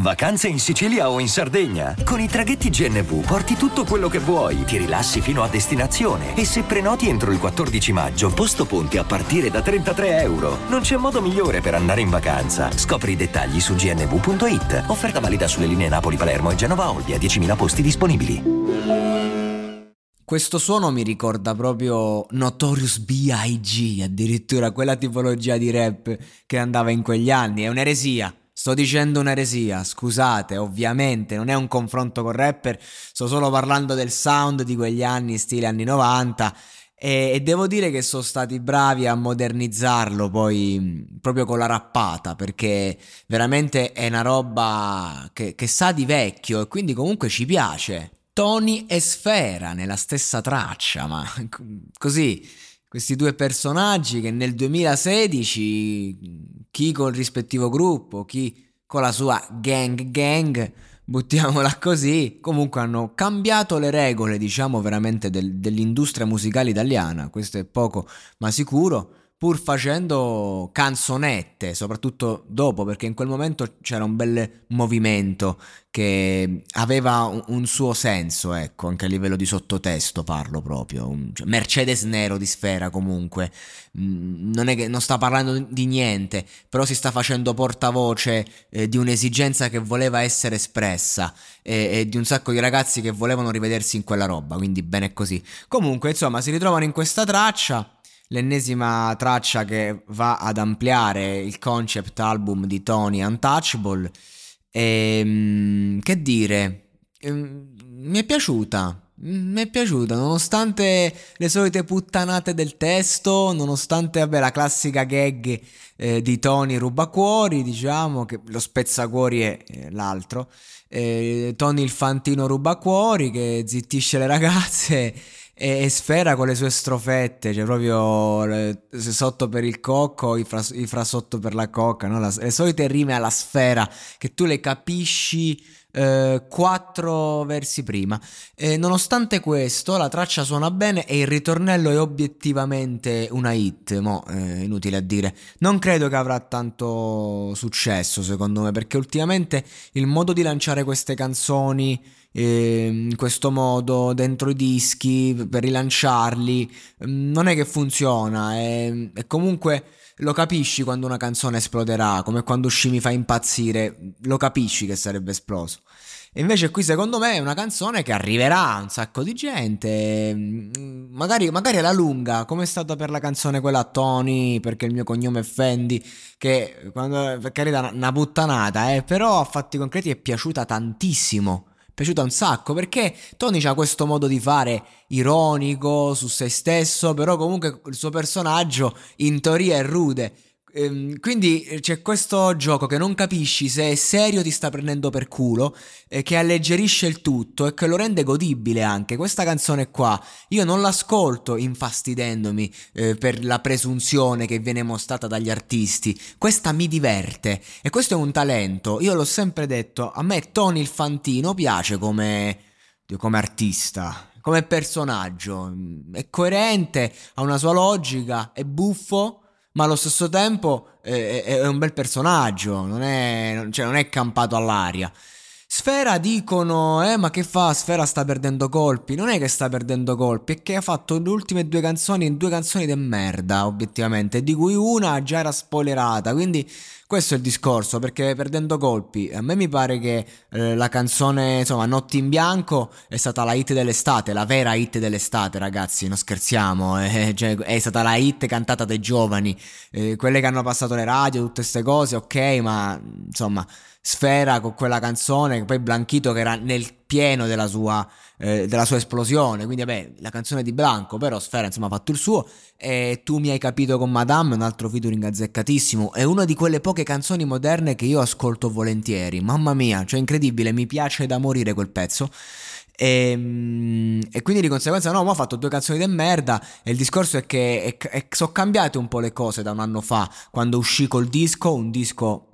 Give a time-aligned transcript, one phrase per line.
[0.00, 1.94] Vacanze in Sicilia o in Sardegna?
[2.04, 6.46] Con i traghetti GNV porti tutto quello che vuoi, ti rilassi fino a destinazione e
[6.46, 10.56] se prenoti entro il 14 maggio, posto ponti a partire da 33 euro.
[10.68, 12.70] Non c'è modo migliore per andare in vacanza.
[12.74, 14.84] Scopri i dettagli su gnv.it.
[14.86, 17.18] Offerta valida sulle linee Napoli-Palermo e Genova-Olbia.
[17.18, 18.42] 10.000 posti disponibili.
[20.24, 26.16] Questo suono mi ricorda proprio Notorious B.I.G., addirittura quella tipologia di rap
[26.46, 27.64] che andava in quegli anni.
[27.64, 28.34] È un'eresia.
[28.60, 34.10] Sto dicendo un'eresia, scusate, ovviamente non è un confronto con rapper, sto solo parlando del
[34.10, 36.54] sound di quegli anni, stile anni 90
[36.94, 42.36] e, e, devo dire che sono stati bravi a modernizzarlo poi proprio con la rappata
[42.36, 48.24] perché veramente è una roba che, che sa di vecchio e quindi comunque ci piace.
[48.34, 51.24] Tony e Sfera nella stessa traccia, ma
[51.96, 52.46] così
[52.86, 60.10] questi due personaggi che nel 2016 chi col rispettivo gruppo, chi con la sua gang
[60.10, 60.72] gang
[61.04, 67.64] buttiamola così, comunque hanno cambiato le regole, diciamo veramente del, dell'industria musicale italiana, questo è
[67.64, 68.06] poco
[68.38, 75.58] ma sicuro, pur facendo canzonette, soprattutto dopo, perché in quel momento c'era un bel movimento
[75.90, 81.08] che aveva un, un suo senso, ecco, anche a livello di sottotesto parlo proprio.
[81.08, 83.50] Un, cioè Mercedes Nero di Sfera comunque,
[83.98, 88.90] mm, non è che non sta parlando di niente, però si sta facendo portavoce eh,
[88.90, 93.50] di un'esigenza che voleva essere espressa e, e di un sacco di ragazzi che volevano
[93.50, 95.42] rivedersi in quella roba, quindi bene così.
[95.66, 97.94] Comunque, insomma, si ritrovano in questa traccia
[98.32, 104.10] l'ennesima traccia che va ad ampliare il concept album di Tony Untouchable.
[104.70, 109.09] E, ehm, che dire, ehm, mi è piaciuta.
[109.22, 115.60] Mi è piaciuta, nonostante le solite puttanate del testo, nonostante vabbè, la classica gag
[115.96, 120.50] eh, di Tony rubacuori, diciamo che lo spezzacuori è eh, l'altro.
[120.88, 125.12] Eh, Tony il fantino rubacuori che zittisce le ragazze
[125.52, 130.64] e, Sfera con le sue strofette, cioè proprio le, sotto per il cocco, i fra,
[130.72, 131.04] i fra
[131.38, 132.18] per la cocca, no?
[132.18, 133.86] la, le solite rime alla sfera
[134.16, 135.62] che tu le capisci
[135.92, 138.20] eh, quattro versi prima.
[138.54, 143.98] E nonostante questo, la traccia suona bene e il ritornello è obiettivamente una hit.
[143.98, 145.34] Mo, eh, inutile a dire.
[145.58, 151.14] Non credo che avrà tanto successo, secondo me, perché ultimamente il modo di lanciare queste
[151.14, 156.70] canzoni eh, in questo modo dentro i dischi per rilanciarli.
[157.06, 159.84] Mm, non è che funziona e, e comunque
[160.20, 164.96] lo capisci quando una canzone esploderà come quando uscì mi fa impazzire lo capisci che
[164.96, 165.80] sarebbe esploso.
[166.32, 170.32] E invece qui secondo me è una canzone che arriverà a un sacco di gente,
[170.32, 174.92] mm, magari, magari alla lunga, come è stata per la canzone quella Tony, perché il
[174.92, 176.04] mio cognome è Fendi,
[176.38, 181.69] che quando, per carità una puttanata, eh, però a fatti concreti è piaciuta tantissimo
[182.00, 187.36] piaciuta un sacco perché Tony ha questo modo di fare ironico su se stesso, però
[187.36, 190.32] comunque il suo personaggio in teoria è rude.
[190.72, 195.10] Ehm, quindi eh, c'è questo gioco che non capisci se è serio ti sta prendendo
[195.10, 195.76] per culo,
[196.22, 199.16] che alleggerisce il tutto e che lo rende godibile anche.
[199.16, 205.50] Questa canzone qua io non l'ascolto infastidendomi eh, per la presunzione che viene mostrata dagli
[205.50, 206.18] artisti.
[206.38, 209.00] Questa mi diverte e questo è un talento.
[209.00, 212.58] Io l'ho sempre detto, a me Tony il Fantino piace come,
[213.16, 215.72] come artista come personaggio.
[216.12, 219.39] È coerente, ha una sua logica, è buffo
[219.72, 224.56] ma allo stesso tempo è, è un bel personaggio, non è, cioè non è campato
[224.56, 225.12] all'aria.
[225.72, 227.72] Sfera dicono, eh ma che fa?
[227.72, 229.14] Sfera sta perdendo colpi.
[229.14, 232.50] Non è che sta perdendo colpi, è che ha fatto le ultime due canzoni, due
[232.50, 236.68] canzoni di merda, obiettivamente, di cui una già era spoilerata, quindi
[237.10, 241.58] Questo è il discorso, perché perdendo colpi, a me mi pare che eh, la canzone,
[241.58, 246.16] insomma, Notti in bianco è stata la hit dell'estate, la vera hit dell'estate, ragazzi, non
[246.16, 249.58] scherziamo, eh, cioè, è stata la hit cantata dai giovani,
[249.90, 253.66] eh, quelle che hanno passato le radio, tutte queste cose, ok, ma insomma,
[254.02, 258.08] Sfera con quella canzone, poi Blanchito che era nel pieno della sua,
[258.40, 262.10] eh, della sua esplosione, quindi vabbè, la canzone di Blanco, però Sfera insomma ha fatto
[262.10, 266.46] il suo, e Tu mi hai capito con Madame, un altro featuring azzeccatissimo, è una
[266.46, 271.26] di quelle poche canzoni moderne che io ascolto volentieri, mamma mia, cioè incredibile, mi piace
[271.26, 272.30] da morire quel pezzo.
[272.96, 276.90] E, ehm, e, quindi di conseguenza no, ma ho fatto due canzoni di merda e
[276.90, 277.96] il discorso è che
[278.30, 281.90] sono cambiate un po' le cose da un anno fa, quando uscì col disco, un
[281.90, 282.49] disco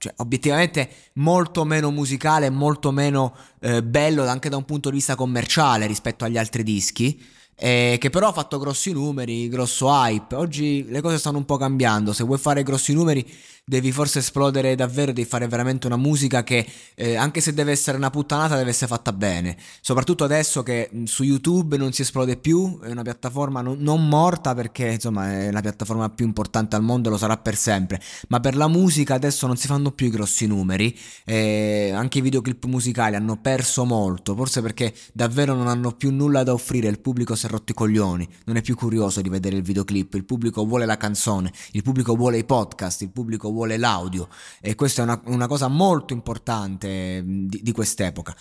[0.00, 5.14] cioè, obiettivamente molto meno musicale, molto meno eh, bello anche da un punto di vista
[5.14, 7.22] commerciale rispetto agli altri dischi.
[7.62, 10.34] Eh, che però ha fatto grossi numeri, grosso hype.
[10.34, 12.14] Oggi le cose stanno un po' cambiando.
[12.14, 13.22] Se vuoi fare grossi numeri,
[13.70, 16.66] devi forse esplodere davvero, devi fare veramente una musica che
[16.96, 21.22] eh, anche se deve essere una puttanata deve essere fatta bene, soprattutto adesso che su
[21.22, 25.60] YouTube non si esplode più, è una piattaforma non, non morta perché insomma è la
[25.60, 29.46] piattaforma più importante al mondo e lo sarà per sempre, ma per la musica adesso
[29.46, 34.34] non si fanno più i grossi numeri, eh, anche i videoclip musicali hanno perso molto,
[34.34, 37.74] forse perché davvero non hanno più nulla da offrire, il pubblico si è rotto i
[37.74, 41.82] coglioni, non è più curioso di vedere il videoclip, il pubblico vuole la canzone, il
[41.82, 44.28] pubblico vuole i podcast, il pubblico vuole l'audio.
[44.60, 48.34] E questa è una, una cosa molto importante di, di quest'epoca.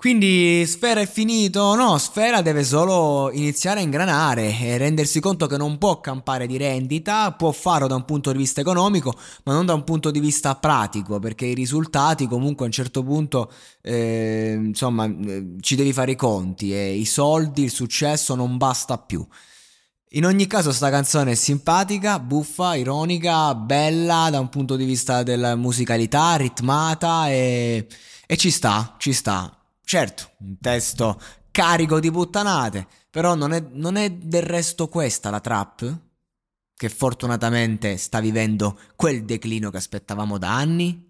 [0.00, 1.74] Quindi Sfera è finito?
[1.74, 6.56] No, Sfera deve solo iniziare a ingranare e rendersi conto che non può campare di
[6.56, 9.14] rendita, può farlo da un punto di vista economico,
[9.44, 13.02] ma non da un punto di vista pratico, perché i risultati comunque a un certo
[13.02, 13.52] punto,
[13.82, 18.96] eh, insomma, eh, ci devi fare i conti e i soldi, il successo non basta
[18.96, 19.22] più.
[20.12, 25.22] In ogni caso sta canzone è simpatica, buffa, ironica, bella da un punto di vista
[25.22, 27.86] della musicalità, ritmata e,
[28.26, 29.59] e ci sta, ci sta.
[29.90, 31.20] Certo, un testo
[31.50, 35.98] carico di puttanate, però non è, non è del resto questa la trap?
[36.76, 41.09] Che fortunatamente sta vivendo quel declino che aspettavamo da anni?